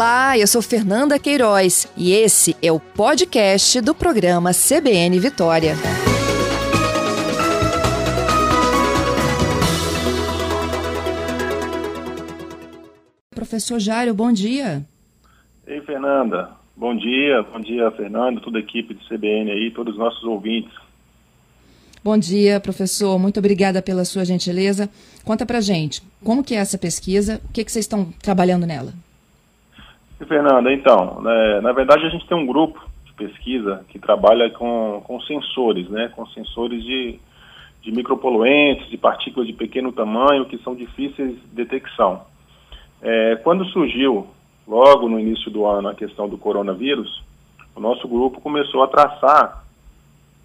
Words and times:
Olá, 0.00 0.38
eu 0.38 0.46
sou 0.46 0.62
Fernanda 0.62 1.18
Queiroz 1.18 1.86
e 1.94 2.10
esse 2.12 2.56
é 2.62 2.72
o 2.72 2.80
podcast 2.80 3.82
do 3.82 3.94
programa 3.94 4.50
CBN 4.54 5.20
Vitória. 5.20 5.74
Professor 13.34 13.78
Jário, 13.78 14.14
bom 14.14 14.32
dia. 14.32 14.82
Ei, 15.66 15.82
Fernanda. 15.82 16.52
Bom 16.74 16.96
dia, 16.96 17.42
bom 17.42 17.60
dia, 17.60 17.90
Fernando, 17.90 18.40
toda 18.40 18.56
a 18.56 18.62
equipe 18.62 18.94
do 18.94 19.04
CBN 19.06 19.50
aí, 19.50 19.70
todos 19.70 19.92
os 19.92 19.98
nossos 20.00 20.24
ouvintes. 20.24 20.72
Bom 22.02 22.16
dia, 22.16 22.58
professor. 22.58 23.18
Muito 23.18 23.38
obrigada 23.38 23.82
pela 23.82 24.06
sua 24.06 24.24
gentileza. 24.24 24.88
Conta 25.26 25.44
pra 25.44 25.60
gente, 25.60 26.02
como 26.24 26.42
que 26.42 26.54
é 26.54 26.58
essa 26.58 26.78
pesquisa? 26.78 27.38
O 27.50 27.52
que, 27.52 27.62
que 27.62 27.70
vocês 27.70 27.84
estão 27.84 28.06
trabalhando 28.22 28.66
nela? 28.66 28.94
Fernanda, 30.26 30.72
então, 30.72 31.20
né, 31.22 31.60
na 31.60 31.72
verdade 31.72 32.06
a 32.06 32.10
gente 32.10 32.26
tem 32.26 32.36
um 32.36 32.46
grupo 32.46 32.80
de 33.04 33.12
pesquisa 33.12 33.84
que 33.88 33.98
trabalha 33.98 34.50
com, 34.50 35.02
com 35.04 35.20
sensores, 35.22 35.88
né, 35.88 36.10
com 36.14 36.26
sensores 36.26 36.82
de, 36.84 37.18
de 37.82 37.92
micropoluentes, 37.92 38.88
de 38.88 38.96
partículas 38.96 39.46
de 39.46 39.52
pequeno 39.52 39.92
tamanho 39.92 40.46
que 40.46 40.58
são 40.58 40.74
difíceis 40.74 41.34
de 41.34 41.46
detecção. 41.52 42.22
É, 43.02 43.36
quando 43.36 43.64
surgiu, 43.66 44.26
logo 44.68 45.08
no 45.08 45.18
início 45.18 45.50
do 45.50 45.64
ano, 45.66 45.88
a 45.88 45.94
questão 45.94 46.28
do 46.28 46.36
coronavírus, 46.36 47.22
o 47.74 47.80
nosso 47.80 48.06
grupo 48.06 48.40
começou 48.40 48.82
a 48.82 48.88
traçar 48.88 49.64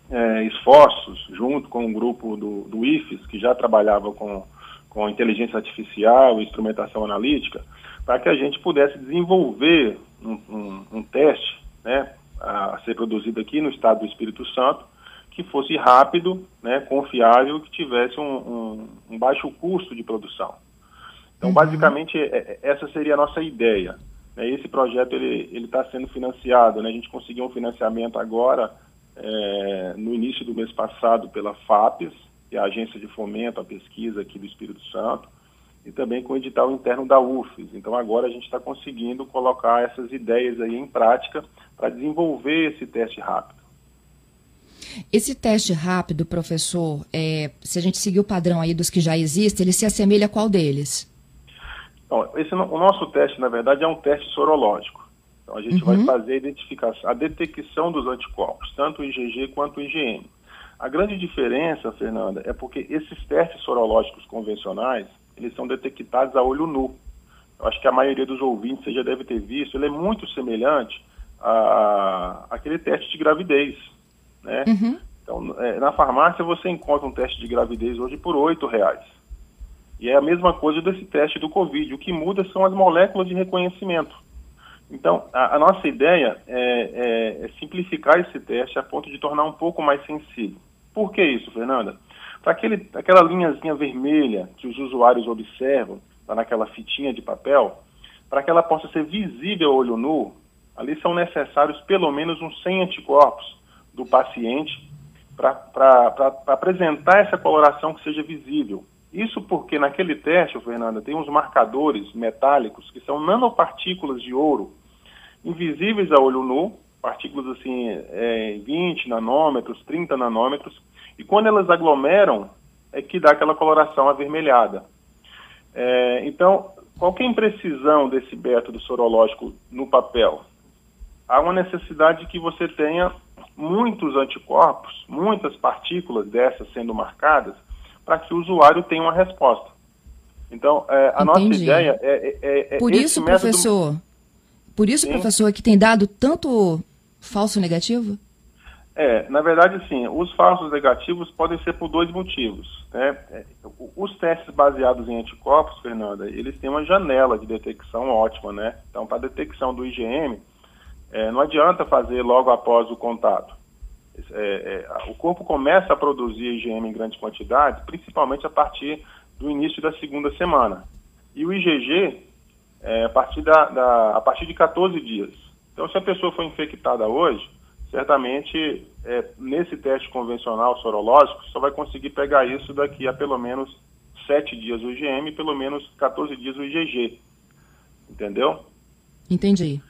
é, 0.10 0.44
esforços, 0.44 1.28
junto 1.32 1.68
com 1.68 1.86
o 1.86 1.94
grupo 1.94 2.38
do, 2.38 2.62
do 2.70 2.86
IFES, 2.86 3.26
que 3.28 3.40
já 3.40 3.54
trabalhava 3.54 4.12
com, 4.12 4.46
com 4.96 5.10
inteligência 5.10 5.58
artificial 5.58 6.40
e 6.40 6.46
instrumentação 6.46 7.04
analítica, 7.04 7.62
para 8.06 8.18
que 8.18 8.30
a 8.30 8.34
gente 8.34 8.58
pudesse 8.62 8.98
desenvolver 8.98 10.00
um, 10.24 10.40
um, 10.50 10.86
um 10.94 11.04
teste 11.04 11.62
né, 11.84 12.14
a 12.40 12.80
ser 12.86 12.96
produzido 12.96 13.42
aqui 13.42 13.60
no 13.60 13.70
estado 13.70 14.00
do 14.00 14.06
Espírito 14.06 14.46
Santo, 14.54 14.86
que 15.32 15.44
fosse 15.44 15.76
rápido, 15.76 16.48
né, 16.64 16.80
confiável, 16.80 17.60
que 17.60 17.70
tivesse 17.72 18.18
um, 18.18 18.88
um 19.10 19.20
baixo 19.20 19.52
custo 19.60 19.94
de 19.94 20.02
produção. 20.02 20.56
Então, 21.38 21.50
uhum. 21.50 21.54
basicamente, 21.54 22.18
é, 22.18 22.24
é, 22.24 22.60
essa 22.64 22.88
seria 22.88 23.16
a 23.16 23.18
nossa 23.18 23.42
ideia. 23.42 23.98
Né? 24.34 24.50
Esse 24.52 24.70
projeto 24.70 25.14
ele 25.14 25.66
está 25.66 25.84
sendo 25.92 26.08
financiado. 26.08 26.82
Né? 26.82 26.88
A 26.88 26.94
gente 26.94 27.10
conseguiu 27.10 27.44
um 27.44 27.50
financiamento 27.50 28.18
agora, 28.18 28.72
é, 29.18 29.94
no 29.98 30.14
início 30.14 30.46
do 30.46 30.56
mês 30.56 30.72
passado, 30.72 31.28
pela 31.28 31.54
FAPES, 31.54 32.14
que 32.50 32.56
é 32.56 32.60
a 32.60 32.66
Agência 32.66 33.00
de 33.00 33.08
Fomento 33.08 33.60
à 33.60 33.64
Pesquisa 33.64 34.22
aqui 34.22 34.38
do 34.40 34.46
Espírito 34.46 34.82
Santo, 34.92 35.28
e 35.86 35.92
também 35.92 36.24
com 36.24 36.34
o 36.34 36.38
edital 36.38 36.72
interno 36.72 37.08
da 37.08 37.20
UFES. 37.20 37.70
Então, 37.74 37.96
agora 37.96 38.28
a 38.28 38.30
gente 38.30 38.46
está 38.46 38.60
conseguindo 38.60 39.26
colocar 39.26 39.84
essas 39.84 40.12
ideias 40.12 40.60
aí 40.60 40.76
em 40.76 40.88
prática 40.88 41.46
para 41.78 41.90
desenvolver 41.90 42.74
esse 42.74 42.88
teste 42.88 43.22
rápido. 43.22 43.64
Esse 45.12 45.36
teste 45.36 45.74
rápido, 45.74 46.26
professor, 46.26 47.06
é, 47.14 47.52
se 47.62 47.78
a 47.78 47.82
gente 47.82 47.98
seguir 47.98 48.20
o 48.20 48.24
padrão 48.24 48.62
aí 48.62 48.74
dos 48.74 48.90
que 48.90 49.00
já 49.00 49.18
existem, 49.18 49.64
ele 49.64 49.74
se 49.74 49.86
assemelha 49.86 50.26
a 50.26 50.30
qual 50.30 50.50
deles? 50.50 51.12
Então, 52.06 52.30
esse, 52.36 52.54
o 52.54 52.78
nosso 52.78 53.08
teste, 53.08 53.40
na 53.40 53.50
verdade, 53.50 53.84
é 53.84 53.88
um 53.88 53.96
teste 53.96 54.28
sorológico. 54.34 55.08
Então, 55.44 55.58
a 55.58 55.62
gente 55.62 55.84
uhum. 55.84 55.98
vai 55.98 56.06
fazer 56.06 56.34
a 56.34 56.38
identificação, 56.38 57.10
a 57.10 57.14
detecção 57.14 57.92
dos 57.92 58.08
anticorpos, 58.08 58.74
tanto 58.76 59.02
o 59.02 59.06
IgG 59.06 59.50
quanto 59.50 59.80
o 59.80 59.82
IgM. 59.84 60.24
A 60.80 60.90
grande 60.90 61.18
diferença, 61.18 61.92
Fernanda, 61.94 62.42
é 62.46 62.54
porque 62.54 62.86
esses 62.90 63.26
testes 63.28 63.62
sorológicos 63.62 64.26
convencionais, 64.26 65.08
eles 65.38 65.56
são 65.56 65.68
detectados 65.68 66.36
a 66.36 66.44
olho 66.44 66.68
nu. 66.68 66.96
Eu 67.60 67.68
acho 67.68 67.80
que 67.82 67.88
a 67.88 67.92
maioria 67.92 68.26
dos 68.26 68.42
ouvintes 68.42 68.84
você 68.84 68.94
já 68.94 69.04
deve 69.04 69.24
ter 69.24 69.40
visto, 69.40 69.78
ele 69.78 69.86
é 69.86 69.90
muito 69.90 70.28
semelhante 70.30 71.04
a, 71.40 72.46
aquele 72.50 72.78
teste 72.78 73.12
de 73.12 73.18
gravidez, 73.18 73.78
né? 74.44 74.66
Uhum. 74.68 75.00
Então, 75.24 75.56
é, 75.60 75.80
na 75.80 75.92
farmácia 75.92 76.44
você 76.44 76.70
encontra 76.70 77.08
um 77.08 77.12
teste 77.12 77.40
de 77.40 77.48
gravidez 77.48 77.98
hoje 77.98 78.18
por 78.18 78.36
oito 78.36 78.68
reais. 78.68 79.04
E 80.00 80.10
é 80.10 80.16
a 80.16 80.22
mesma 80.22 80.54
coisa 80.54 80.82
desse 80.82 81.06
teste 81.06 81.40
do 81.40 81.50
Covid. 81.50 81.94
O 81.94 81.98
que 81.98 82.12
muda 82.12 82.44
são 82.52 82.66
as 82.66 82.74
moléculas 82.74 83.28
de 83.28 83.34
reconhecimento. 83.34 84.16
Então, 84.92 85.26
a, 85.34 85.56
a 85.56 85.60
nossa 85.60 85.88
ideia 85.88 86.38
é, 86.48 86.60
é, 86.60 87.46
é, 87.46 87.50
simplificar 87.60 88.20
esse 88.20 88.40
teste 88.40 88.78
a 88.78 88.84
ponto 88.84 89.10
de 89.10 89.18
tornar 89.18 89.44
um 89.46 89.54
pouco 89.54 89.82
mais 89.82 90.06
sensível. 90.06 90.60
Por 90.96 91.12
que 91.12 91.22
isso, 91.22 91.52
Fernanda? 91.52 91.98
Para 92.42 92.54
aquela 92.54 93.22
linhazinha 93.22 93.76
vermelha 93.76 94.50
que 94.58 94.66
os 94.66 94.78
usuários 94.78 95.28
observam, 95.28 96.00
tá 96.26 96.34
naquela 96.34 96.66
fitinha 96.68 97.14
de 97.14 97.22
papel, 97.22 97.84
para 98.30 98.42
que 98.42 98.50
ela 98.50 98.64
possa 98.64 98.88
ser 98.88 99.04
visível 99.04 99.72
a 99.72 99.76
olho 99.76 99.98
nu, 99.98 100.34
ali 100.76 101.00
são 101.02 101.14
necessários 101.14 101.80
pelo 101.82 102.10
menos 102.12 102.42
uns 102.42 102.64
100 102.64 102.84
anticorpos 102.84 103.58
do 103.94 104.06
paciente 104.06 104.90
para 105.36 106.40
apresentar 106.48 107.20
essa 107.20 107.38
coloração 107.38 107.94
que 107.94 108.04
seja 108.04 108.24
visível. 108.24 108.86
Isso 109.12 109.42
porque 109.42 109.78
naquele 109.78 110.16
teste, 110.16 110.60
Fernanda, 110.62 111.02
tem 111.02 111.16
uns 111.16 111.28
marcadores 111.28 112.14
metálicos 112.14 112.90
que 112.92 113.02
são 113.02 113.20
nanopartículas 113.20 114.22
de 114.22 114.34
ouro, 114.34 114.72
invisíveis 115.44 116.12
a 116.12 116.22
olho 116.22 116.42
nu, 116.42 116.78
partículas 117.06 117.56
assim, 117.56 117.88
é, 117.88 118.60
20 118.66 119.08
nanômetros, 119.10 119.80
30 119.86 120.18
nanômetros, 120.18 120.82
e 121.20 121.24
quando 121.24 121.46
elas 121.46 121.70
aglomeram, 121.70 122.50
é 122.92 123.00
que 123.00 123.20
dá 123.20 123.30
aquela 123.30 123.54
coloração 123.54 124.10
avermelhada. 124.10 124.84
É, 125.76 126.26
então, 126.26 126.72
qual 126.98 127.16
é 127.20 127.24
a 127.24 127.28
imprecisão 127.28 128.10
desse 128.10 128.36
método 128.36 128.80
sorológico 128.80 129.54
no 129.72 129.86
papel? 129.86 130.42
Há 131.30 131.40
uma 131.42 131.54
necessidade 131.54 132.22
de 132.22 132.28
que 132.28 132.40
você 132.40 132.68
tenha 132.70 133.12
muitos 133.56 134.16
anticorpos, 134.16 135.06
muitas 135.08 135.56
partículas 135.58 136.28
dessas 136.28 136.68
sendo 136.74 136.92
marcadas, 136.92 137.54
para 138.04 138.18
que 138.18 138.34
o 138.34 138.38
usuário 138.38 138.82
tenha 138.82 139.04
uma 139.04 139.14
resposta. 139.14 139.70
Então, 140.52 140.86
é, 140.90 141.14
a 141.16 141.22
Entendi. 141.22 141.50
nossa 141.50 141.64
ideia 141.64 142.00
é, 142.02 142.38
é, 142.42 142.76
é 142.76 142.78
Por 142.80 142.96
isso, 142.96 143.22
método... 143.22 143.42
professor, 143.42 143.96
por 144.76 144.90
isso, 144.90 145.06
Sim. 145.06 145.12
professor, 145.14 145.54
que 145.54 145.62
tem 145.62 145.78
dado 145.78 146.08
tanto 146.08 146.84
falso 147.26 147.60
negativo? 147.60 148.18
É, 148.96 149.28
na 149.30 149.42
verdade, 149.42 149.86
sim. 149.90 150.08
Os 150.08 150.32
falsos 150.34 150.72
negativos 150.72 151.30
podem 151.32 151.62
ser 151.64 151.74
por 151.74 151.90
dois 151.90 152.10
motivos. 152.12 152.86
Né? 152.94 153.18
É, 153.32 153.46
os 153.96 154.18
testes 154.18 154.54
baseados 154.56 155.08
em 155.10 155.20
anticorpos, 155.20 155.80
Fernanda, 155.82 156.30
eles 156.30 156.58
têm 156.60 156.70
uma 156.70 156.86
janela 156.86 157.38
de 157.38 157.46
detecção 157.46 158.10
ótima, 158.10 158.54
né? 158.54 158.76
Então, 158.90 159.06
para 159.06 159.18
a 159.18 159.22
detecção 159.22 159.74
do 159.74 159.86
IgM, 159.86 160.40
é, 161.12 161.30
não 161.32 161.42
adianta 161.42 161.84
fazer 161.84 162.22
logo 162.22 162.50
após 162.50 162.90
o 162.90 162.96
contato 162.96 163.54
é, 164.32 164.88
é, 164.88 165.10
o 165.12 165.16
corpo 165.16 165.44
começa 165.44 165.92
a 165.92 165.98
produzir 165.98 166.46
IgM 166.46 166.88
em 166.88 166.94
grande 166.94 167.18
quantidade, 167.18 167.86
principalmente 167.86 168.46
a 168.46 168.50
partir 168.50 169.04
do 169.38 169.50
início 169.50 169.82
da 169.82 169.92
segunda 169.94 170.32
semana. 170.38 170.84
E 171.36 171.46
o 171.46 171.52
IgG 171.52 172.26
é, 172.82 173.06
a, 173.06 173.10
partir 173.10 173.42
da, 173.42 173.66
da, 173.66 174.18
a 174.18 174.22
partir 174.22 174.46
de 174.46 174.54
14 174.54 175.00
dias. 175.02 175.34
Então, 175.76 175.90
se 175.90 175.98
a 175.98 176.02
pessoa 176.02 176.32
foi 176.32 176.46
infectada 176.46 177.06
hoje, 177.06 177.46
certamente 177.92 178.88
é, 179.04 179.26
nesse 179.38 179.76
teste 179.76 180.10
convencional 180.10 180.78
sorológico, 180.78 181.44
só 181.52 181.60
vai 181.60 181.70
conseguir 181.70 182.12
pegar 182.12 182.46
isso 182.46 182.74
daqui 182.74 183.06
a 183.10 183.14
pelo 183.14 183.38
menos 183.38 183.70
7 184.26 184.56
dias 184.56 184.82
o 184.82 184.90
IgM 184.90 185.28
e 185.28 185.32
pelo 185.34 185.54
menos 185.54 185.86
14 185.98 186.34
dias 186.38 186.56
o 186.56 186.64
IgG. 186.64 187.20
Entendeu? 188.10 188.62
Entendi. 189.30 189.82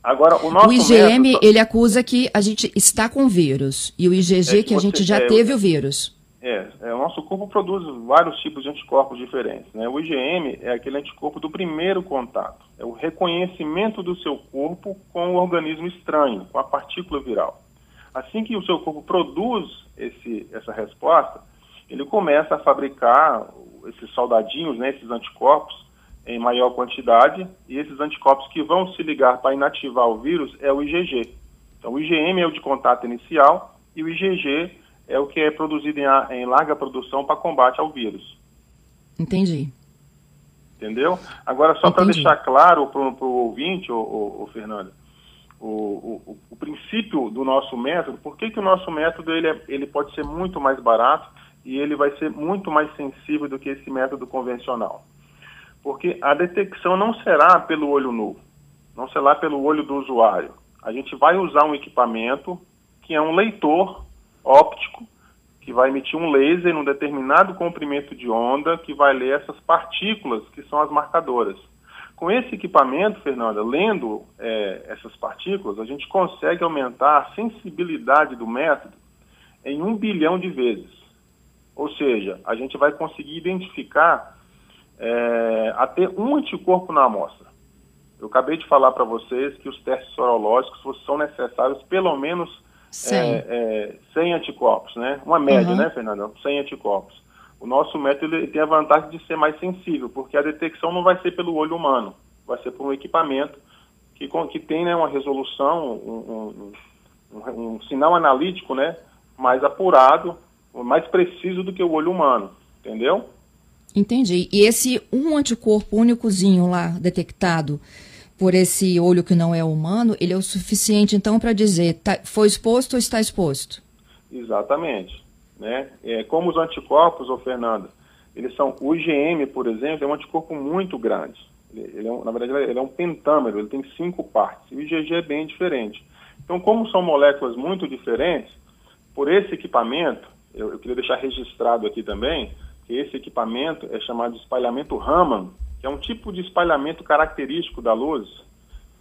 Agora, 0.00 0.36
o 0.46 0.50
nosso 0.52 0.68
o 0.68 0.72
IgM, 0.72 1.18
método... 1.18 1.46
ele 1.46 1.58
acusa 1.58 2.04
que 2.04 2.30
a 2.32 2.40
gente 2.40 2.70
está 2.76 3.08
com 3.08 3.28
vírus. 3.28 3.92
E 3.98 4.08
o 4.08 4.14
IgG, 4.14 4.60
é 4.60 4.62
que, 4.62 4.68
que 4.68 4.74
a 4.76 4.78
gente 4.78 5.02
já 5.02 5.16
é, 5.16 5.26
teve 5.26 5.52
o 5.52 5.58
vírus. 5.58 6.16
É, 6.42 6.68
é, 6.80 6.94
o 6.94 6.98
nosso 6.98 7.22
corpo 7.22 7.46
produz 7.48 7.84
vários 8.06 8.40
tipos 8.40 8.62
de 8.62 8.70
anticorpos 8.70 9.18
diferentes. 9.18 9.70
Né? 9.74 9.86
O 9.86 10.00
IgM 10.00 10.58
é 10.62 10.72
aquele 10.72 10.96
anticorpo 10.98 11.38
do 11.38 11.50
primeiro 11.50 12.02
contato. 12.02 12.64
É 12.78 12.84
o 12.84 12.92
reconhecimento 12.92 14.02
do 14.02 14.16
seu 14.16 14.38
corpo 14.50 14.96
com 15.12 15.34
o 15.34 15.36
organismo 15.36 15.86
estranho, 15.86 16.46
com 16.50 16.58
a 16.58 16.64
partícula 16.64 17.20
viral. 17.20 17.60
Assim 18.14 18.42
que 18.42 18.56
o 18.56 18.64
seu 18.64 18.78
corpo 18.80 19.02
produz 19.02 19.68
esse, 19.96 20.48
essa 20.52 20.72
resposta, 20.72 21.42
ele 21.88 22.06
começa 22.06 22.54
a 22.54 22.58
fabricar 22.58 23.46
esses 23.88 24.10
soldadinhos, 24.10 24.78
né, 24.78 24.90
esses 24.90 25.10
anticorpos, 25.10 25.78
em 26.26 26.38
maior 26.38 26.70
quantidade 26.70 27.46
e 27.68 27.78
esses 27.78 27.98
anticorpos 27.98 28.46
que 28.48 28.62
vão 28.62 28.92
se 28.92 29.02
ligar 29.02 29.38
para 29.40 29.54
inativar 29.54 30.06
o 30.06 30.18
vírus 30.18 30.56
é 30.60 30.72
o 30.72 30.82
IgG. 30.82 31.34
Então, 31.78 31.92
o 31.92 31.98
IgM 31.98 32.40
é 32.40 32.46
o 32.46 32.52
de 32.52 32.60
contato 32.60 33.06
inicial 33.06 33.74
e 33.96 34.02
o 34.02 34.08
IgG 34.08 34.70
é 35.10 35.18
o 35.18 35.26
que 35.26 35.40
é 35.40 35.50
produzido 35.50 36.00
em, 36.00 36.04
em 36.34 36.46
larga 36.46 36.74
produção 36.74 37.24
para 37.24 37.36
combate 37.36 37.80
ao 37.80 37.90
vírus. 37.90 38.38
Entendi. 39.18 39.68
Entendeu? 40.76 41.18
Agora, 41.44 41.74
só 41.74 41.90
para 41.90 42.04
deixar 42.04 42.36
claro 42.36 42.86
para 42.86 43.00
o 43.00 43.46
ouvinte, 43.46 43.92
o, 43.92 44.48
Fernando, 44.52 44.92
o, 45.60 45.66
o, 45.66 46.38
o, 46.50 46.56
princípio 46.56 47.28
do 47.28 47.44
nosso 47.44 47.76
método, 47.76 48.16
por 48.16 48.36
que, 48.36 48.50
que 48.50 48.58
o 48.58 48.62
nosso 48.62 48.90
método 48.90 49.30
ele, 49.32 49.48
é, 49.48 49.62
ele 49.68 49.86
pode 49.86 50.14
ser 50.14 50.24
muito 50.24 50.58
mais 50.58 50.80
barato 50.80 51.28
e 51.66 51.76
ele 51.76 51.94
vai 51.94 52.16
ser 52.16 52.30
muito 52.30 52.70
mais 52.70 52.90
sensível 52.96 53.46
do 53.46 53.58
que 53.58 53.68
esse 53.68 53.90
método 53.90 54.26
convencional? 54.26 55.04
porque 55.82 56.18
a 56.20 56.34
detecção 56.34 56.96
não 56.96 57.14
será 57.22 57.58
pelo 57.60 57.88
olho 57.88 58.12
nu. 58.12 58.36
não 58.96 59.08
ser 59.08 59.20
lá 59.20 59.34
pelo 59.34 59.62
olho 59.62 59.82
do 59.82 59.94
usuário. 59.96 60.52
A 60.82 60.92
gente 60.92 61.14
vai 61.16 61.36
usar 61.36 61.64
um 61.64 61.74
equipamento 61.74 62.60
que 63.02 63.14
é 63.14 63.20
um 63.20 63.34
leitor 63.34 64.04
óptico 64.44 65.06
que 65.60 65.72
vai 65.72 65.88
emitir 65.88 66.18
um 66.18 66.30
laser 66.30 66.74
num 66.74 66.84
determinado 66.84 67.54
comprimento 67.54 68.14
de 68.14 68.28
onda 68.28 68.78
que 68.78 68.94
vai 68.94 69.12
ler 69.12 69.40
essas 69.40 69.58
partículas 69.60 70.42
que 70.50 70.62
são 70.64 70.80
as 70.80 70.90
marcadoras. 70.90 71.56
Com 72.16 72.30
esse 72.30 72.54
equipamento, 72.54 73.20
Fernanda, 73.20 73.62
lendo 73.62 74.22
é, 74.38 74.84
essas 74.88 75.14
partículas, 75.16 75.78
a 75.78 75.84
gente 75.84 76.06
consegue 76.08 76.62
aumentar 76.62 77.18
a 77.18 77.34
sensibilidade 77.34 78.36
do 78.36 78.46
método 78.46 78.94
em 79.64 79.80
um 79.80 79.96
bilhão 79.96 80.38
de 80.38 80.50
vezes. 80.50 80.90
Ou 81.74 81.88
seja, 81.92 82.40
a 82.44 82.54
gente 82.54 82.76
vai 82.76 82.92
conseguir 82.92 83.38
identificar 83.38 84.36
é, 84.98 85.74
até 85.76 86.08
um 86.08 86.36
anticorpo 86.36 86.92
na 86.92 87.04
amostra. 87.04 87.48
Eu 88.20 88.26
acabei 88.26 88.58
de 88.58 88.66
falar 88.66 88.92
para 88.92 89.04
vocês 89.04 89.56
que 89.58 89.68
os 89.68 89.80
testes 89.82 90.12
sorológicos 90.14 91.02
são 91.06 91.16
necessários 91.16 91.82
pelo 91.84 92.14
menos 92.18 92.50
100, 92.50 92.69
é, 93.10 93.44
é, 93.48 93.94
100 94.14 94.34
anticorpos, 94.34 94.96
né? 94.96 95.20
Uma 95.24 95.38
média, 95.38 95.70
uhum. 95.70 95.76
né, 95.76 95.90
Fernanda? 95.90 96.30
100 96.42 96.60
anticorpos. 96.60 97.20
O 97.60 97.66
nosso 97.66 97.98
método 97.98 98.36
ele 98.36 98.46
tem 98.46 98.60
a 98.60 98.66
vantagem 98.66 99.10
de 99.10 99.26
ser 99.26 99.36
mais 99.36 99.58
sensível, 99.60 100.08
porque 100.08 100.36
a 100.36 100.42
detecção 100.42 100.92
não 100.92 101.02
vai 101.02 101.20
ser 101.20 101.32
pelo 101.32 101.54
olho 101.54 101.76
humano, 101.76 102.14
vai 102.46 102.60
ser 102.62 102.70
por 102.70 102.86
um 102.86 102.92
equipamento 102.92 103.58
que, 104.14 104.28
que 104.50 104.58
tem 104.58 104.84
né, 104.84 104.96
uma 104.96 105.08
resolução, 105.08 105.92
um, 105.92 106.72
um, 107.32 107.40
um, 107.50 107.74
um 107.74 107.82
sinal 107.82 108.14
analítico 108.14 108.74
né, 108.74 108.96
mais 109.38 109.62
apurado, 109.62 110.36
mais 110.74 111.06
preciso 111.08 111.62
do 111.62 111.72
que 111.72 111.82
o 111.82 111.90
olho 111.90 112.10
humano, 112.10 112.50
entendeu? 112.80 113.24
Entendi. 113.94 114.48
E 114.52 114.60
esse 114.60 115.02
um 115.12 115.36
anticorpo 115.36 115.96
únicozinho 115.96 116.68
lá 116.68 116.88
detectado, 117.00 117.80
por 118.40 118.54
esse 118.54 118.98
olho 118.98 119.22
que 119.22 119.34
não 119.34 119.54
é 119.54 119.62
humano, 119.62 120.16
ele 120.18 120.32
é 120.32 120.36
o 120.36 120.40
suficiente 120.40 121.14
então 121.14 121.38
para 121.38 121.52
dizer 121.52 122.00
tá, 122.02 122.18
foi 122.24 122.46
exposto 122.46 122.94
ou 122.94 122.98
está 122.98 123.20
exposto? 123.20 123.82
Exatamente. 124.32 125.22
Né? 125.58 125.90
É, 126.02 126.24
como 126.24 126.48
os 126.48 126.56
anticorpos, 126.56 127.28
ô 127.28 127.36
Fernanda, 127.36 127.90
eles 128.34 128.56
são, 128.56 128.74
o 128.80 128.94
IgM, 128.94 129.46
por 129.52 129.66
exemplo, 129.66 130.04
é 130.04 130.06
um 130.08 130.14
anticorpo 130.14 130.54
muito 130.54 130.98
grande. 130.98 131.38
Ele, 131.74 131.98
ele 131.98 132.08
é 132.08 132.12
um, 132.12 132.24
na 132.24 132.30
verdade, 132.30 132.70
ele 132.70 132.78
é 132.78 132.82
um 132.82 132.88
pentâmero, 132.88 133.58
ele 133.58 133.68
tem 133.68 133.84
cinco 133.94 134.24
partes. 134.24 134.72
E 134.72 134.74
o 134.74 134.80
IgG 134.80 135.16
é 135.16 135.22
bem 135.22 135.46
diferente. 135.46 136.02
Então, 136.42 136.58
como 136.58 136.88
são 136.88 137.02
moléculas 137.02 137.54
muito 137.54 137.86
diferentes, 137.86 138.50
por 139.14 139.30
esse 139.30 139.52
equipamento, 139.52 140.26
eu, 140.54 140.72
eu 140.72 140.78
queria 140.78 140.96
deixar 140.96 141.16
registrado 141.16 141.86
aqui 141.86 142.02
também, 142.02 142.52
que 142.86 142.96
esse 142.96 143.14
equipamento 143.14 143.86
é 143.92 144.00
chamado 144.00 144.32
de 144.32 144.40
espalhamento 144.40 144.96
Raman, 144.96 145.50
que 145.80 145.86
é 145.86 145.90
um 145.90 145.98
tipo 145.98 146.32
de 146.32 146.42
espalhamento 146.42 147.02
característico 147.02 147.80
da 147.80 147.92
luz, 147.92 148.28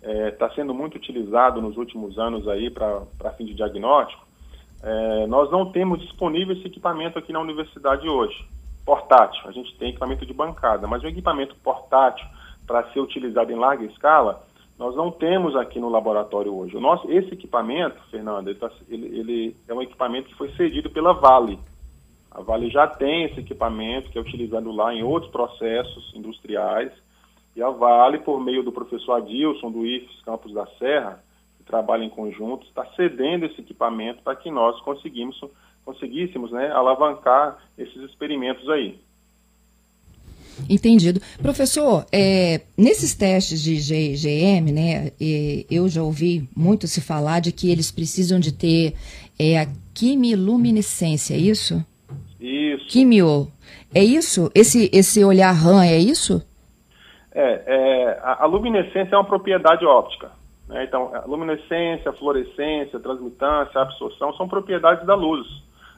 está 0.01 0.11
é, 0.11 0.31
tá 0.31 0.49
sendo 0.51 0.73
muito 0.73 0.95
utilizado 0.95 1.61
nos 1.61 1.77
últimos 1.77 2.17
anos 2.17 2.47
aí 2.47 2.69
para 2.69 3.31
fim 3.37 3.45
de 3.45 3.53
diagnóstico. 3.53 4.25
É, 4.81 5.27
nós 5.27 5.51
não 5.51 5.71
temos 5.71 5.99
disponível 5.99 6.55
esse 6.55 6.67
equipamento 6.67 7.19
aqui 7.19 7.33
na 7.33 7.41
universidade 7.41 8.07
hoje, 8.07 8.45
portátil. 8.85 9.41
A 9.45 9.51
gente 9.51 9.75
tem 9.77 9.89
equipamento 9.89 10.25
de 10.25 10.33
bancada, 10.33 10.87
mas 10.87 11.03
um 11.03 11.07
equipamento 11.07 11.55
portátil 11.57 12.25
para 12.65 12.89
ser 12.91 13.01
utilizado 13.01 13.51
em 13.51 13.55
larga 13.55 13.83
escala, 13.83 14.41
nós 14.77 14.95
não 14.95 15.11
temos 15.11 15.57
aqui 15.57 15.79
no 15.79 15.89
laboratório 15.89 16.55
hoje. 16.55 16.77
O 16.77 16.79
nosso, 16.79 17.11
esse 17.11 17.33
equipamento, 17.33 17.99
Fernando, 18.09 18.47
ele, 18.47 18.57
tá, 18.57 18.71
ele, 18.87 19.19
ele 19.19 19.55
é 19.67 19.73
um 19.73 19.81
equipamento 19.81 20.29
que 20.29 20.35
foi 20.35 20.49
cedido 20.53 20.89
pela 20.89 21.11
Vale. 21.11 21.59
A 22.31 22.41
Vale 22.41 22.69
já 22.69 22.87
tem 22.87 23.25
esse 23.25 23.39
equipamento 23.39 24.09
que 24.09 24.17
é 24.17 24.21
utilizado 24.21 24.71
lá 24.71 24.93
em 24.93 25.03
outros 25.03 25.31
processos 25.31 26.11
industriais. 26.15 26.91
E 27.55 27.61
a 27.61 27.69
Vale, 27.69 28.19
por 28.19 28.39
meio 28.39 28.63
do 28.63 28.71
professor 28.71 29.13
Adilson, 29.13 29.71
do 29.71 29.85
IFES 29.85 30.21
Campos 30.23 30.53
da 30.53 30.65
Serra, 30.77 31.23
que 31.57 31.63
trabalha 31.63 32.03
em 32.03 32.09
conjunto, 32.09 32.67
está 32.67 32.85
cedendo 32.95 33.45
esse 33.45 33.59
equipamento 33.59 34.21
para 34.21 34.35
que 34.35 34.51
nós 34.51 34.79
conseguimos, 34.81 35.39
conseguíssemos 35.83 36.51
né, 36.51 36.71
alavancar 36.71 37.57
esses 37.77 38.01
experimentos 38.03 38.69
aí. 38.69 38.99
Entendido. 40.67 41.21
Professor, 41.41 42.05
é, 42.11 42.61
nesses 42.77 43.13
testes 43.13 43.61
de 43.61 43.75
GM, 43.77 44.71
né, 44.71 45.11
eu 45.69 45.87
já 45.87 46.03
ouvi 46.03 46.47
muito 46.55 46.87
se 46.87 46.99
falar 47.01 47.39
de 47.39 47.51
que 47.51 47.71
eles 47.71 47.91
precisam 47.91 48.39
de 48.39 48.51
ter 48.51 48.93
é, 49.37 49.59
a 49.59 49.67
quimiluminescência, 49.93 51.33
é 51.33 51.37
isso? 51.37 51.83
Isso. 52.89 52.97
Quimio. 52.97 53.47
É 53.93 54.03
isso? 54.03 54.51
Esse, 54.55 54.89
esse 54.91 55.23
olhar 55.23 55.51
RAM 55.51 55.83
é 55.83 55.97
isso? 55.97 56.43
É, 57.31 57.63
é 57.65 58.19
a, 58.23 58.43
a, 58.43 58.45
luminescência 58.45 59.15
é 59.15 59.17
uma 59.17 59.25
propriedade 59.25 59.85
óptica. 59.85 60.31
Né? 60.67 60.83
Então, 60.83 61.11
a 61.13 61.25
luminescência, 61.25 62.09
a 62.09 62.13
fluorescência, 62.13 62.97
a 62.97 63.01
transmitância, 63.01 63.79
a 63.79 63.83
absorção 63.83 64.33
são 64.33 64.47
propriedades 64.47 65.05
da 65.05 65.15
luz. 65.15 65.47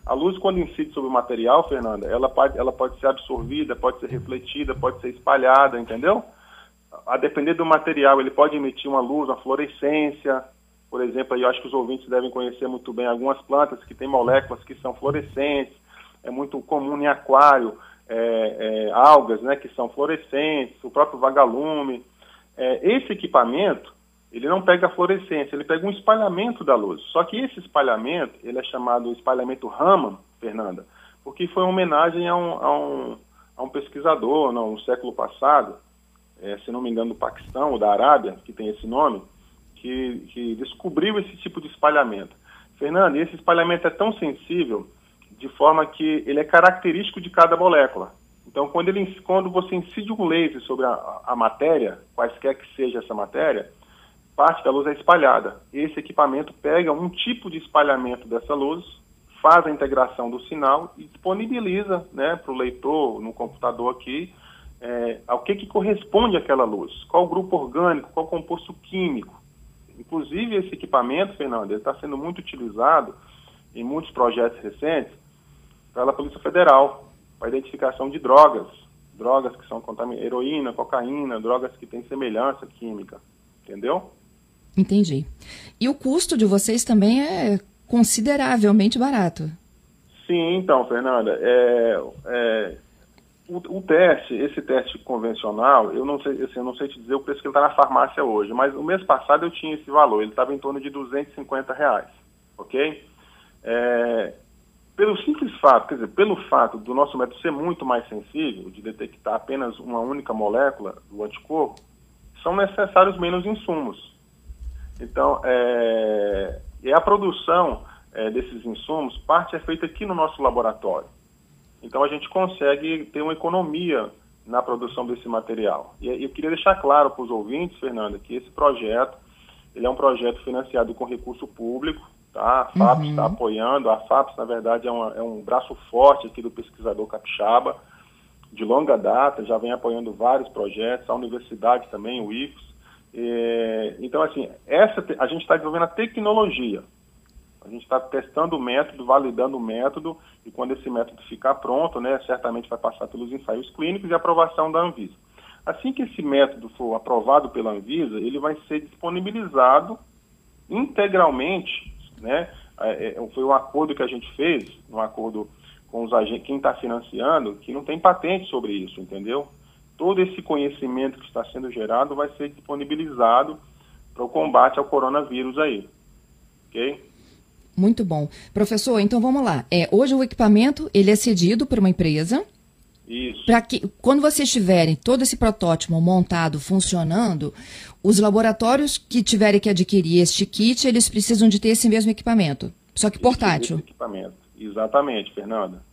A 0.06 0.14
luz, 0.14 0.38
quando 0.40 0.60
incide 0.60 0.94
sobre 0.94 1.10
o 1.10 1.14
material, 1.14 1.68
Fernanda, 1.70 2.08
ela 2.08 2.28
pode, 2.28 2.58
ela 2.58 2.72
pode 2.72 3.00
ser 3.00 3.08
absorvida, 3.08 3.76
pode 3.76 4.00
ser 4.00 4.10
refletida, 4.10 4.76
pode 4.76 5.00
ser 5.00 5.10
espalhada, 5.10 5.80
entendeu? 5.80 6.24
A 7.06 7.18
depender 7.18 7.54
do 7.54 7.66
material, 7.66 8.20
ele 8.20 8.32
pode 8.32 8.56
emitir 8.56 8.90
uma 8.90 9.00
luz, 9.00 9.30
uma 9.30 9.38
fluorescência. 9.38 10.44
Por 10.90 11.02
exemplo, 11.02 11.38
eu 11.38 11.48
acho 11.48 11.62
que 11.62 11.68
os 11.68 11.74
ouvintes 11.74 12.10
devem 12.10 12.30
conhecer 12.32 12.68
muito 12.68 12.92
bem 12.92 13.06
algumas 13.06 13.40
plantas 13.44 13.82
que 13.84 13.94
têm 13.94 14.08
moléculas 14.08 14.64
que 14.64 14.76
são 14.76 14.94
fluorescentes 14.94 15.82
é 16.24 16.30
muito 16.32 16.60
comum 16.62 17.02
em 17.02 17.08
aquário, 17.08 17.78
é, 18.08 18.88
é, 18.88 18.92
algas, 18.92 19.42
né, 19.42 19.56
que 19.56 19.70
são 19.70 19.90
fluorescentes, 19.90 20.84
o 20.84 20.92
próprio 20.92 21.20
vagalume. 21.20 22.06
É, 22.58 22.96
esse 22.96 23.14
equipamento, 23.14 23.94
ele 24.32 24.48
não 24.48 24.62
pega 24.62 24.88
a 24.88 24.90
fluorescência, 24.90 25.56
ele 25.56 25.64
pega 25.64 25.86
um 25.86 25.92
espalhamento 25.92 26.64
da 26.64 26.76
luz. 26.76 27.02
Só 27.12 27.24
que 27.24 27.38
esse 27.40 27.60
espalhamento, 27.60 28.34
ele 28.44 28.60
é 28.60 28.64
chamado 28.64 29.12
espalhamento 29.14 29.68
Raman, 29.68 30.18
Fernanda, 30.40 30.86
porque 31.24 31.48
foi 31.48 31.64
uma 31.64 31.72
homenagem 31.72 32.28
a 32.28 32.36
um, 32.36 32.52
a 32.54 32.80
um, 32.80 33.18
a 33.58 33.64
um 33.64 33.70
pesquisador 33.70 34.52
no 34.52 34.80
século 34.82 35.14
passado, 35.14 35.76
é, 36.42 36.58
se 36.60 36.72
não 36.72 36.82
me 36.82 36.90
engano, 36.90 37.14
do 37.14 37.20
Paquistão 37.20 37.72
ou 37.72 37.80
da 37.80 37.92
Arábia, 37.92 38.38
que 38.44 38.52
tem 38.52 38.68
esse 38.70 38.86
nome, 38.88 39.22
que, 39.76 40.28
que 40.34 40.56
descobriu 40.56 41.18
esse 41.20 41.38
tipo 41.38 41.62
de 41.62 41.68
espalhamento. 41.68 42.36
Fernanda, 42.78 43.18
esse 43.18 43.36
espalhamento 43.36 43.88
é 43.88 43.92
tão 43.92 44.12
sensível 44.14 44.88
de 45.42 45.50
forma 45.50 45.86
que 45.88 46.24
ele 46.28 46.40
é 46.40 46.44
característico 46.44 47.20
de 47.20 47.30
cada 47.30 47.58
molécula. 47.58 48.14
Então, 48.48 48.68
quando, 48.68 48.90
ele, 48.90 49.20
quando 49.22 49.50
você 49.50 49.76
incide 49.76 50.14
um 50.14 50.26
laser 50.26 50.62
sobre 50.62 50.86
a, 50.86 51.22
a 51.26 51.36
matéria, 51.36 52.00
quaisquer 52.16 52.56
que 52.56 52.76
seja 52.76 53.00
essa 53.00 53.14
matéria, 53.14 53.72
parte 54.36 54.64
da 54.64 54.70
luz 54.70 54.86
é 54.86 54.94
espalhada. 54.94 55.60
Esse 55.74 56.00
equipamento 56.00 56.54
pega 56.54 56.92
um 56.92 57.10
tipo 57.10 57.50
de 57.50 57.58
espalhamento 57.58 58.28
dessa 58.28 58.54
luz, 58.54 58.86
faz 59.42 59.66
a 59.66 59.72
integração 59.72 60.30
do 60.30 60.40
sinal 60.42 60.94
e 60.96 61.06
disponibiliza 61.06 62.06
né, 62.14 62.36
para 62.36 62.52
o 62.52 62.58
leitor, 62.58 63.20
no 63.20 63.34
computador 63.34 63.96
aqui, 63.96 64.32
é, 64.80 65.22
ao 65.28 65.40
que, 65.40 65.56
que 65.56 65.66
corresponde 65.66 66.38
àquela 66.38 66.64
luz, 66.64 66.92
qual 67.06 67.28
grupo 67.28 67.56
orgânico, 67.56 68.12
qual 68.14 68.28
composto 68.28 68.74
químico. 68.74 69.42
Inclusive, 69.98 70.56
esse 70.56 70.74
equipamento, 70.74 71.36
Fernando, 71.36 71.74
está 71.74 71.96
sendo 71.96 72.18
muito 72.18 72.40
utilizado 72.40 73.16
em 73.74 73.84
muitos 73.84 74.12
projetos 74.12 74.60
recentes 74.62 75.21
pela 75.94 76.14
Polícia 76.14 76.40
Federal 76.40 77.12
para 77.40 77.50
identificação 77.50 78.10
de 78.10 78.20
drogas, 78.20 78.68
drogas 79.14 79.56
que 79.56 79.68
são 79.68 79.82
contaminadas, 79.82 80.26
heroína, 80.26 80.74
cocaína, 80.74 81.40
drogas 81.40 81.72
que 81.78 81.86
têm 81.86 82.04
semelhança 82.04 82.66
química, 82.66 83.20
entendeu? 83.64 84.12
Entendi. 84.78 85.26
E 85.80 85.90
o 85.90 85.96
custo 85.96 86.38
de 86.38 86.46
vocês 86.46 86.84
também 86.84 87.22
é 87.22 87.60
consideravelmente 87.88 88.98
barato. 88.98 89.50
Sim, 90.26 90.56
então, 90.56 90.88
Fernanda, 90.88 91.38
é, 91.42 92.02
é 92.26 92.78
o, 93.52 93.58
o, 93.78 93.82
teste, 93.82 94.34
esse 94.34 94.62
teste 94.62 94.98
convencional, 95.00 95.92
eu 95.92 96.06
não 96.06 96.22
sei, 96.22 96.42
assim, 96.42 96.54
eu 96.56 96.64
não 96.64 96.74
sei 96.74 96.88
te 96.88 96.98
dizer 97.02 97.16
o 97.16 97.20
preço 97.20 97.42
que 97.42 97.48
ele 97.48 97.52
está 97.52 97.68
na 97.68 97.76
farmácia 97.76 98.24
hoje, 98.24 98.54
mas 98.54 98.74
o 98.74 98.82
mês 98.82 99.04
passado 99.04 99.46
eu 99.46 99.52
tinha 99.52 99.76
esse 99.76 99.92
valor, 99.92 100.22
ele 100.22 100.32
estava 100.32 100.54
em 100.54 100.58
torno 100.58 100.80
de 100.80 100.90
250 100.90 101.74
reais, 101.74 102.08
ok? 102.58 103.04
É, 103.62 104.34
pelo 104.96 105.18
simples 105.24 105.54
fato, 105.60 105.88
quer 105.88 105.96
dizer, 105.96 106.10
pelo 106.10 106.36
fato 106.48 106.78
do 106.78 106.94
nosso 106.94 107.18
método 107.18 107.40
ser 107.40 107.52
muito 107.52 107.86
mais 107.86 108.08
sensível, 108.08 108.70
de 108.70 108.82
detectar 108.82 109.36
apenas 109.36 109.80
uma 109.80 110.00
única 110.00 110.34
molécula 110.34 110.96
do 111.10 111.24
anticorpo, 111.24 111.80
são 112.44 112.56
necessários 112.56 113.18
menos 113.18 113.46
insumos. 113.46 114.14
Então, 115.00 115.42
é, 115.44 116.62
e 116.84 116.94
a 116.94 117.02
produção 117.02 117.84
é, 118.14 118.30
desses 118.30 118.66
insumos, 118.66 119.18
parte 119.20 119.56
é 119.56 119.60
feita 119.60 119.86
aqui 119.86 120.06
no 120.06 120.14
nosso 120.14 120.42
laboratório. 120.42 121.08
Então, 121.82 122.04
a 122.04 122.08
gente 122.08 122.30
consegue 122.30 123.06
ter 123.06 123.22
uma 123.22 123.34
economia 123.34 124.10
na 124.46 124.62
produção 124.62 125.06
desse 125.06 125.28
material. 125.28 125.96
E 126.02 126.24
eu 126.24 126.30
queria 126.30 126.50
deixar 126.50 126.76
claro 126.76 127.12
para 127.12 127.24
os 127.24 127.30
ouvintes, 127.30 127.80
Fernanda, 127.80 128.20
que 128.20 128.36
esse 128.36 128.50
projeto 128.52 129.18
ele 129.76 129.86
é 129.86 129.90
um 129.90 129.96
projeto 129.96 130.44
financiado 130.44 130.94
com 130.94 131.06
recurso 131.06 131.48
público, 131.48 132.02
Tá? 132.34 132.62
A 132.62 132.66
FAPES 132.66 133.10
está 133.10 133.28
uhum. 133.28 133.34
apoiando. 133.34 133.90
A 133.90 133.98
FAPES, 134.02 134.38
na 134.38 134.46
verdade, 134.46 134.88
é, 134.88 134.92
uma, 134.92 135.14
é, 135.14 135.22
um 135.22 135.42
braço 135.42 135.76
forte 135.90 136.28
aqui 136.28 136.42
do 136.42 136.52
pesquisador 136.52 137.06
capixaba, 137.08 137.78
de 138.52 138.64
longa 138.66 138.98
data, 138.98 139.46
já 139.46 139.58
vem 139.58 139.72
apoiando 139.72 140.14
vários 140.14 140.50
projetos, 140.50 141.10
a 141.10 141.16
universidade 141.16 141.88
também, 141.90 142.22
o 142.22 142.32
IFES. 142.32 142.72
É, 143.14 143.96
então, 144.00 144.22
assim, 144.22 144.50
essa, 144.66 145.06
a 145.20 145.28
gente 145.28 145.42
está 145.42 145.56
desenvolvendo 145.56 145.84
a 145.84 145.88
tecnologia. 145.88 146.84
A 147.64 147.70
gente 147.70 147.84
está 147.84 148.00
testando 148.00 148.58
o 148.58 148.60
método, 148.60 149.06
validando 149.06 149.56
o 149.56 149.60
método, 149.60 150.18
e 150.46 150.52
quando 150.52 150.74
esse 150.74 150.90
método 150.90 151.22
ficar 151.24 151.56
pronto, 151.56 152.02
né, 152.02 152.20
certamente 152.26 152.68
vai 152.68 152.80
passar 152.80 153.08
pelos 153.08 153.32
ensaios 153.32 153.70
clínicos 153.72 154.10
e 154.10 154.14
aprovação 154.14 154.72
da 154.72 154.80
Anvisa. 154.80 155.14
Assim 155.64 155.94
que 155.94 156.02
esse 156.02 156.24
método 156.24 156.70
for 156.70 156.96
aprovado 156.96 157.50
pela 157.50 157.72
Anvisa, 157.72 158.18
ele 158.18 158.40
vai 158.40 158.56
ser 158.68 158.82
disponibilizado 158.82 160.00
integralmente, 160.68 161.94
né? 162.22 162.50
É, 162.80 163.16
é, 163.18 163.28
foi 163.34 163.44
um 163.44 163.54
acordo 163.54 163.96
que 163.96 164.04
a 164.04 164.08
gente 164.08 164.30
fez, 164.36 164.70
um 164.90 165.00
acordo 165.00 165.48
com 165.92 166.04
os 166.06 166.14
agentes, 166.14 166.48
quem 166.48 166.58
está 166.58 166.74
financiando, 166.74 167.56
que 167.56 167.74
não 167.74 167.84
tem 167.84 168.00
patente 168.00 168.50
sobre 168.50 168.72
isso, 168.72 169.02
entendeu? 169.02 169.48
Todo 169.98 170.22
esse 170.22 170.42
conhecimento 170.42 171.20
que 171.20 171.28
está 171.28 171.44
sendo 171.46 171.70
gerado 171.70 172.16
vai 172.16 172.30
ser 172.38 172.50
disponibilizado 172.50 173.60
para 174.14 174.24
o 174.24 174.30
combate 174.30 174.80
ao 174.80 174.86
coronavírus 174.86 175.58
aí, 175.58 175.88
ok? 176.70 177.12
Muito 177.76 178.04
bom. 178.04 178.28
Professor, 178.54 179.00
então 179.00 179.22
vamos 179.22 179.44
lá. 179.44 179.66
É, 179.72 179.88
hoje 179.92 180.14
o 180.14 180.24
equipamento 180.24 180.90
ele 180.94 181.12
é 181.12 181.16
cedido 181.16 181.66
por 181.66 181.80
uma 181.80 181.90
empresa. 181.90 182.44
Isso. 183.12 183.46
Para 183.46 183.62
que, 183.62 183.86
quando 184.02 184.22
vocês 184.22 184.50
tiverem 184.50 184.96
todo 184.96 185.22
esse 185.22 185.36
protótipo 185.36 186.00
montado, 186.00 186.62
funcionando, 186.62 187.54
os 188.02 188.20
laboratórios 188.20 188.98
que 188.98 189.22
tiverem 189.22 189.60
que 189.60 189.70
adquirir 189.70 190.22
este 190.22 190.46
kit, 190.46 190.88
eles 190.88 191.10
precisam 191.10 191.50
de 191.50 191.60
ter 191.60 191.70
esse 191.70 191.90
mesmo 191.90 192.10
equipamento, 192.10 192.72
só 192.96 193.10
que 193.10 193.20
portátil. 193.20 193.80
Esse 193.80 193.84
equipamento. 193.90 194.34
Exatamente, 194.58 195.34
Fernanda. 195.34 195.84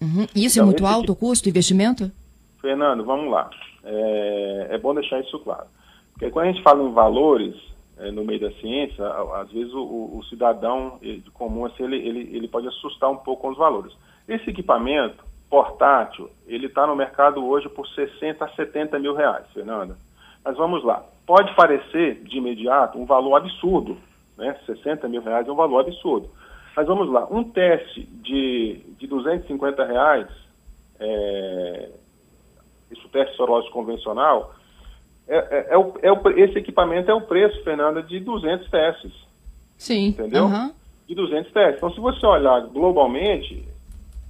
Uhum. 0.00 0.24
Isso 0.36 0.60
é 0.60 0.62
então, 0.62 0.62
é 0.62 0.66
muito 0.66 0.86
alto 0.86 1.12
o 1.12 1.16
custo, 1.16 1.48
investimento? 1.48 2.12
Fernando, 2.60 3.04
vamos 3.04 3.28
lá. 3.28 3.50
É, 3.82 4.68
é 4.70 4.78
bom 4.78 4.94
deixar 4.94 5.20
isso 5.20 5.40
claro. 5.40 5.66
Porque 6.12 6.30
quando 6.30 6.46
a 6.46 6.52
gente 6.52 6.62
fala 6.62 6.80
em 6.80 6.92
valores, 6.92 7.56
é, 7.98 8.12
no 8.12 8.24
meio 8.24 8.40
da 8.40 8.52
ciência, 8.60 9.04
às 9.34 9.50
vezes 9.50 9.72
o, 9.74 9.80
o 10.16 10.22
cidadão 10.28 11.00
comum 11.34 11.64
assim, 11.64 11.82
ele, 11.82 11.96
ele, 11.96 12.36
ele 12.36 12.46
pode 12.46 12.68
assustar 12.68 13.10
um 13.10 13.16
pouco 13.16 13.42
com 13.42 13.50
os 13.50 13.58
valores. 13.58 13.92
Esse 14.28 14.48
equipamento 14.50 15.25
portátil, 15.56 16.28
ele 16.46 16.66
está 16.66 16.86
no 16.86 16.94
mercado 16.94 17.42
hoje 17.42 17.66
por 17.70 17.88
60 17.88 18.44
a 18.44 18.48
70 18.50 18.98
mil 18.98 19.14
reais, 19.14 19.46
Fernanda. 19.54 19.96
Mas 20.44 20.54
vamos 20.54 20.84
lá. 20.84 21.02
Pode 21.26 21.54
parecer, 21.56 22.22
de 22.24 22.36
imediato, 22.36 22.98
um 22.98 23.06
valor 23.06 23.36
absurdo. 23.36 23.96
Né? 24.36 24.54
60 24.66 25.08
mil 25.08 25.22
reais 25.22 25.48
é 25.48 25.50
um 25.50 25.56
valor 25.56 25.80
absurdo. 25.80 26.28
Mas 26.76 26.86
vamos 26.86 27.10
lá. 27.10 27.26
Um 27.30 27.42
teste 27.42 28.02
de, 28.02 28.82
de 28.98 29.06
250 29.06 29.82
reais, 29.86 30.28
é, 31.00 31.88
isso 32.90 33.08
teste 33.08 33.34
sorológico 33.34 33.72
convencional, 33.72 34.54
é, 35.26 35.38
é, 35.38 35.66
é, 35.70 35.78
o, 35.78 35.94
é 36.02 36.12
o, 36.12 36.38
esse 36.38 36.58
equipamento 36.58 37.10
é 37.10 37.14
o 37.14 37.22
preço, 37.22 37.64
Fernanda, 37.64 38.02
de 38.02 38.20
200 38.20 38.68
testes. 38.68 39.12
Sim. 39.78 40.08
Entendeu? 40.08 40.44
Uhum. 40.44 40.70
De 41.08 41.14
200 41.14 41.50
testes. 41.50 41.76
Então, 41.78 41.94
se 41.94 41.98
você 41.98 42.26
olhar 42.26 42.60
globalmente, 42.66 43.66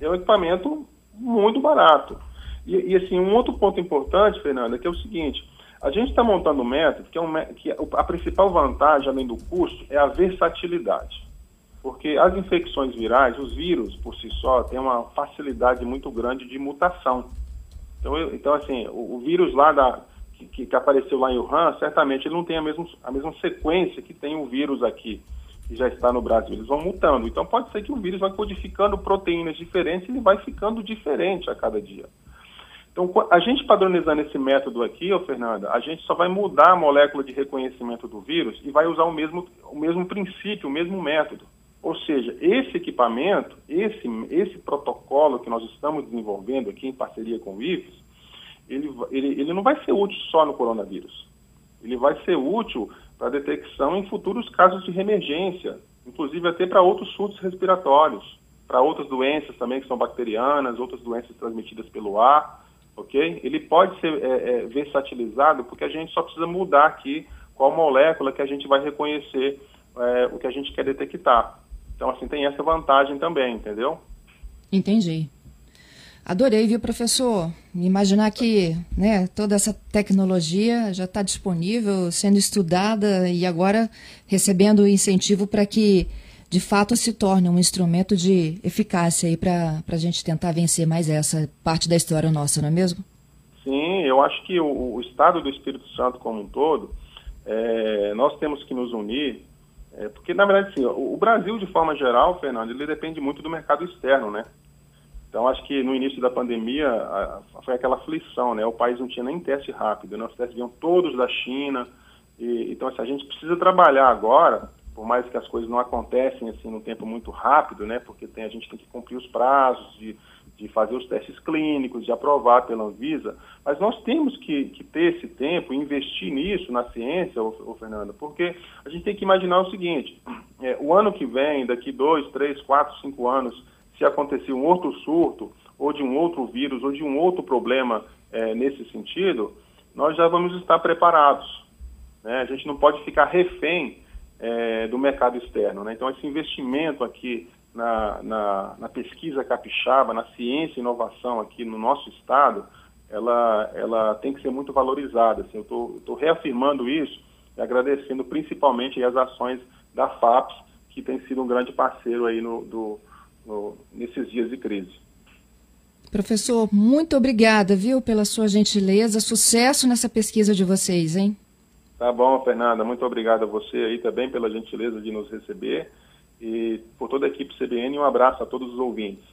é 0.01 0.09
um 0.09 0.15
equipamento 0.15 0.87
muito 1.19 1.61
barato. 1.61 2.19
E, 2.67 2.77
e 2.77 2.97
assim, 2.97 3.19
um 3.19 3.35
outro 3.35 3.53
ponto 3.55 3.81
importante, 3.81 4.41
Fernanda, 4.43 4.79
que 4.79 4.87
é 4.87 4.91
o 4.91 4.97
seguinte: 4.97 5.43
a 5.81 5.91
gente 5.91 6.11
está 6.11 6.23
montando 6.23 6.63
um 6.63 6.65
método 6.65 7.09
que, 7.11 7.19
é 7.19 7.21
um, 7.21 7.33
que 7.55 7.71
a 7.71 8.05
principal 8.05 8.51
vantagem, 8.51 9.09
além 9.09 9.27
do 9.27 9.37
custo, 9.37 9.85
é 9.91 9.97
a 9.97 10.07
versatilidade. 10.07 11.25
Porque 11.83 12.17
as 12.19 12.37
infecções 12.37 12.95
virais, 12.95 13.39
os 13.39 13.55
vírus 13.55 13.95
por 13.97 14.15
si 14.17 14.29
só, 14.41 14.65
têm 14.65 14.79
uma 14.79 15.05
facilidade 15.11 15.85
muito 15.85 16.11
grande 16.11 16.45
de 16.47 16.59
mutação. 16.59 17.27
Então, 18.01 18.17
eu, 18.17 18.35
então 18.35 18.55
assim, 18.55 18.87
o, 18.89 19.17
o 19.17 19.23
vírus 19.25 19.55
lá 19.55 19.73
da, 19.73 20.01
que, 20.37 20.67
que, 20.67 20.77
apareceu 20.77 21.19
lá 21.19 21.33
em 21.33 21.39
Wuhan, 21.39 21.77
certamente 21.79 22.27
ele 22.27 22.35
não 22.35 22.45
tem 22.45 22.57
a 22.57 22.63
mesma, 22.63 22.87
a 23.03 23.11
mesma 23.11 23.33
sequência 23.41 24.03
que 24.03 24.13
tem 24.13 24.37
o 24.37 24.47
vírus 24.47 24.83
aqui, 24.83 25.23
que 25.67 25.77
já 25.77 25.89
está 25.89 26.13
no 26.13 26.23
Brasil. 26.23 26.55
Eles 26.55 26.67
vão 26.67 26.81
mutando. 26.81 27.27
Então 27.27 27.45
pode 27.45 27.71
ser 27.73 27.83
que 27.83 27.93
o 27.93 27.97
vírus 27.97 28.21
vai 28.21 28.33
codificando 28.33 28.99
proteínas 28.99 29.57
diferentes 29.57 30.09
e 30.09 30.13
ele 30.13 30.21
vai 30.21 30.39
ficando 30.39 30.83
diferente 30.83 31.51
a 31.51 31.55
cada 31.55 31.81
dia. 31.81 32.07
Então, 32.97 33.13
a 33.31 33.39
gente 33.41 33.63
padronizando 33.65 34.23
esse 34.23 34.39
método 34.39 34.83
aqui, 34.83 35.13
ô 35.13 35.21
Fernanda, 35.21 35.71
a 35.71 35.79
gente 35.81 36.03
só 36.05 36.15
vai 36.15 36.29
mudar 36.29 36.73
a 36.73 36.77
molécula 36.77 37.23
de 37.23 37.31
reconhecimento 37.31 38.09
do 38.09 38.21
vírus 38.21 38.59
e 38.65 38.71
vai 38.71 38.87
usar 38.87 39.05
o 39.05 39.13
mesmo, 39.13 39.47
o 39.71 39.79
mesmo 39.79 40.07
princípio, 40.07 40.67
o 40.67 40.73
mesmo 40.73 41.03
método. 41.03 41.45
Ou 41.83 41.95
seja, 41.95 42.35
esse 42.41 42.79
equipamento, 42.79 43.55
esse, 43.69 44.09
esse 44.31 44.57
protocolo 44.61 45.41
que 45.41 45.51
nós 45.51 45.63
estamos 45.65 46.07
desenvolvendo 46.07 46.71
aqui 46.71 46.89
em 46.89 46.93
parceria 46.93 47.39
com 47.39 47.57
o 47.57 47.63
IFES, 47.63 47.95
ele, 48.67 48.91
ele, 49.11 49.41
ele 49.43 49.53
não 49.53 49.63
vai 49.63 49.79
ser 49.85 49.93
útil 49.93 50.19
só 50.31 50.47
no 50.47 50.55
coronavírus. 50.55 51.29
Ele 51.83 51.99
vai 51.99 52.19
ser 52.25 52.35
útil 52.35 52.91
para 53.19 53.31
detecção 53.31 53.97
em 53.97 54.07
futuros 54.09 54.49
casos 54.51 54.85
de 54.85 54.91
reemergência, 54.91 55.79
inclusive 56.07 56.47
até 56.49 56.67
para 56.67 56.83
outros 56.83 57.11
surtos 57.15 57.39
respiratórios, 57.41 58.39
para 58.67 58.81
outras 58.81 59.09
doenças 59.09 59.57
também 59.57 59.81
que 59.81 59.89
são 59.89 59.97
bacterianas, 59.97 60.79
outras 60.79 61.01
doenças 61.01 61.35
transmitidas 61.37 61.89
pelo 61.89 62.21
ar, 62.21 62.65
ok? 62.97 63.41
Ele 63.43 63.61
pode 63.61 63.99
ser 64.01 64.13
é, 64.23 64.29
é, 64.29 64.67
versatilizado 64.67 65.65
porque 65.65 65.85
a 65.85 65.89
gente 65.89 66.13
só 66.13 66.23
precisa 66.23 66.47
mudar 66.47 66.87
aqui 66.87 67.27
qual 67.55 67.75
molécula 67.75 68.33
que 68.33 68.43
a 68.43 68.47
gente 68.47 68.67
vai 68.67 68.83
reconhecer 68.83 69.61
é, 69.97 70.27
o 70.27 70.39
que 70.39 70.47
a 70.47 70.51
gente 70.51 70.73
quer 70.73 70.85
detectar. 70.85 71.59
Então, 71.95 72.11
assim, 72.11 72.29
tem 72.29 72.45
essa 72.45 72.63
vantagem 72.63 73.19
também, 73.19 73.55
entendeu? 73.55 73.99
Entendi. 74.71 75.31
Adorei, 76.25 76.67
viu, 76.67 76.81
professor? 76.81 77.51
Imaginar 77.85 78.31
que 78.31 78.77
né, 78.97 79.27
toda 79.29 79.55
essa 79.55 79.75
tecnologia 79.93 80.93
já 80.95 81.05
está 81.05 81.23
disponível, 81.23 82.11
sendo 82.11 82.39
estudada 82.39 83.29
e 83.29 83.45
agora 83.45 83.91
recebendo 84.27 84.87
incentivo 84.87 85.47
para 85.47 85.67
que, 85.67 86.07
de 86.49 86.61
fato, 86.61 86.97
se 86.97 87.13
torne 87.13 87.49
um 87.49 87.59
instrumento 87.59 88.17
de 88.17 88.59
eficácia 88.65 89.37
para 89.37 89.83
a 89.89 89.99
gente 89.99 90.25
tentar 90.25 90.53
vencer 90.53 90.87
mais 90.87 91.11
essa 91.11 91.51
parte 91.63 91.89
da 91.89 91.97
história 91.97 92.31
nossa, 92.31 92.61
não 92.63 92.69
é 92.69 92.73
mesmo? 92.73 93.05
Sim, 93.63 94.03
eu 94.03 94.23
acho 94.23 94.43
que 94.45 94.59
o, 94.61 94.95
o 94.95 95.01
Estado 95.01 95.43
do 95.43 95.51
Espírito 95.51 95.87
Santo 95.91 96.19
como 96.19 96.43
um 96.43 96.49
todo, 96.49 96.91
é, 97.45 98.15
nós 98.15 98.39
temos 98.39 98.63
que 98.65 98.73
nos 98.73 98.93
unir, 98.93 99.45
é, 99.99 100.09
porque, 100.09 100.33
na 100.33 100.45
verdade, 100.45 100.81
o, 100.85 101.15
o 101.15 101.17
Brasil, 101.17 101.59
de 101.59 101.67
forma 101.67 101.95
geral, 101.97 102.39
Fernando, 102.41 102.71
ele 102.71 102.87
depende 102.87 103.21
muito 103.21 103.43
do 103.43 103.51
mercado 103.51 103.85
externo, 103.85 104.31
né? 104.31 104.45
Então, 105.37 105.49
acho 105.49 105.63
que 105.65 105.83
no 105.83 105.95
início 105.95 106.19
da 106.19 106.31
pandemia 106.31 106.89
a, 106.89 107.43
a, 107.57 107.63
foi 107.63 107.75
aquela 107.75 107.97
aflição, 107.97 108.55
né? 108.55 108.65
O 108.65 108.73
país 108.73 108.99
não 108.99 109.07
tinha 109.07 109.23
nem 109.23 109.39
teste 109.39 109.71
rápido, 109.71 110.17
né? 110.17 110.25
Os 110.25 110.35
testes 110.35 110.55
vinham 110.55 110.71
todos 110.81 111.15
da 111.15 111.29
China. 111.29 111.87
E, 112.39 112.73
então, 112.73 112.89
assim, 112.89 113.03
a 113.03 113.05
gente 113.05 113.27
precisa 113.27 113.55
trabalhar 113.55 114.09
agora, 114.09 114.71
por 114.95 115.05
mais 115.05 115.29
que 115.29 115.37
as 115.37 115.47
coisas 115.49 115.69
não 115.69 115.79
acontecem 115.79 116.49
assim 116.49 116.71
num 116.71 116.81
tempo 116.81 117.05
muito 117.05 117.31
rápido, 117.31 117.87
né? 117.87 117.99
Porque 117.99 118.27
tem, 118.27 118.45
a 118.45 118.49
gente 118.49 118.67
tem 118.71 118.79
que 118.79 118.87
cumprir 118.87 119.19
os 119.19 119.27
prazos 119.27 119.95
de, 119.99 120.17
de 120.57 120.69
fazer 120.69 120.97
os 120.97 121.07
testes 121.07 121.39
clínicos, 121.41 122.07
de 122.07 122.13
aprovar 122.13 122.63
pela 122.63 122.85
Anvisa. 122.85 123.37
Mas 123.63 123.79
nós 123.79 124.03
temos 124.05 124.35
que, 124.39 124.71
que 124.71 124.85
ter 124.85 125.17
esse 125.17 125.29
tempo, 125.29 125.75
investir 125.75 126.33
nisso, 126.33 126.73
na 126.73 126.85
ciência, 126.93 127.43
ô, 127.43 127.55
ô 127.67 127.75
Fernanda, 127.75 128.15
porque 128.19 128.57
a 128.87 128.89
gente 128.89 129.05
tem 129.05 129.15
que 129.15 129.25
imaginar 129.25 129.61
o 129.61 129.71
seguinte: 129.71 130.19
é, 130.63 130.79
o 130.81 130.95
ano 130.95 131.13
que 131.13 131.27
vem, 131.27 131.67
daqui 131.67 131.93
dois, 131.93 132.27
três, 132.31 132.59
quatro, 132.63 132.99
cinco 133.03 133.29
anos 133.29 133.76
se 133.97 134.05
acontecer 134.05 134.53
um 134.53 134.65
outro 134.65 134.93
surto, 135.01 135.53
ou 135.79 135.93
de 135.93 136.03
um 136.03 136.17
outro 136.17 136.47
vírus, 136.47 136.83
ou 136.83 136.93
de 136.93 137.03
um 137.03 137.19
outro 137.19 137.43
problema 137.43 138.05
é, 138.33 138.55
nesse 138.55 138.85
sentido, 138.91 139.53
nós 139.95 140.17
já 140.17 140.29
vamos 140.29 140.55
estar 140.61 140.79
preparados. 140.79 141.65
Né? 142.23 142.41
A 142.41 142.45
gente 142.45 142.67
não 142.67 142.77
pode 142.77 143.03
ficar 143.05 143.27
refém 143.27 143.99
é, 144.39 144.89
do 144.89 144.99
mercado 144.99 145.39
externo. 145.39 145.85
Né? 145.85 145.93
Então, 145.93 146.11
esse 146.11 146.27
investimento 146.27 147.05
aqui 147.05 147.49
na, 147.75 148.23
na, 148.23 148.75
na, 148.79 148.89
pesquisa 148.89 149.45
capixaba, 149.45 150.15
na 150.15 150.25
ciência 150.35 150.79
e 150.79 150.81
inovação 150.81 151.41
aqui 151.41 151.65
no 151.65 151.79
nosso 151.79 152.09
estado, 152.11 152.65
ela, 153.11 153.71
ela 153.75 154.15
tem 154.17 154.33
que 154.33 154.43
ser 154.43 154.51
muito 154.51 154.73
valorizada. 154.73 155.43
Assim, 155.43 155.59
eu 155.59 155.97
estou 155.99 156.17
reafirmando 156.17 156.89
isso 156.89 157.21
e 157.57 157.61
agradecendo 157.61 158.25
principalmente 158.25 159.03
as 159.03 159.15
ações 159.17 159.61
da 159.95 160.09
FAPS, 160.09 160.55
que 160.91 161.03
tem 161.03 161.21
sido 161.21 161.43
um 161.43 161.47
grande 161.47 161.73
parceiro 161.73 162.27
aí 162.27 162.41
no, 162.41 162.65
do, 162.65 162.99
no, 163.47 163.77
nesses 163.93 164.31
dias 164.31 164.51
de 164.51 164.57
crise. 164.57 164.93
Professor, 166.11 166.69
muito 166.73 167.17
obrigada, 167.17 167.77
viu, 167.77 168.01
pela 168.01 168.25
sua 168.25 168.49
gentileza. 168.49 169.21
Sucesso 169.21 169.87
nessa 169.87 170.09
pesquisa 170.09 170.55
de 170.55 170.65
vocês, 170.65 171.17
hein? 171.17 171.37
Tá 171.99 172.13
bom, 172.13 172.43
Fernanda. 172.45 172.85
Muito 172.85 173.05
obrigado 173.05 173.43
a 173.43 173.47
você 173.47 173.77
aí 173.77 173.99
também 173.99 174.31
pela 174.31 174.51
gentileza 174.51 175.01
de 175.01 175.11
nos 175.11 175.31
receber 175.31 175.91
e 176.41 176.81
por 176.99 177.09
toda 177.09 177.27
a 177.27 177.29
equipe 177.29 177.57
CBN. 177.57 177.99
Um 177.99 178.05
abraço 178.05 178.43
a 178.43 178.47
todos 178.47 178.73
os 178.73 178.79
ouvintes. 178.79 179.25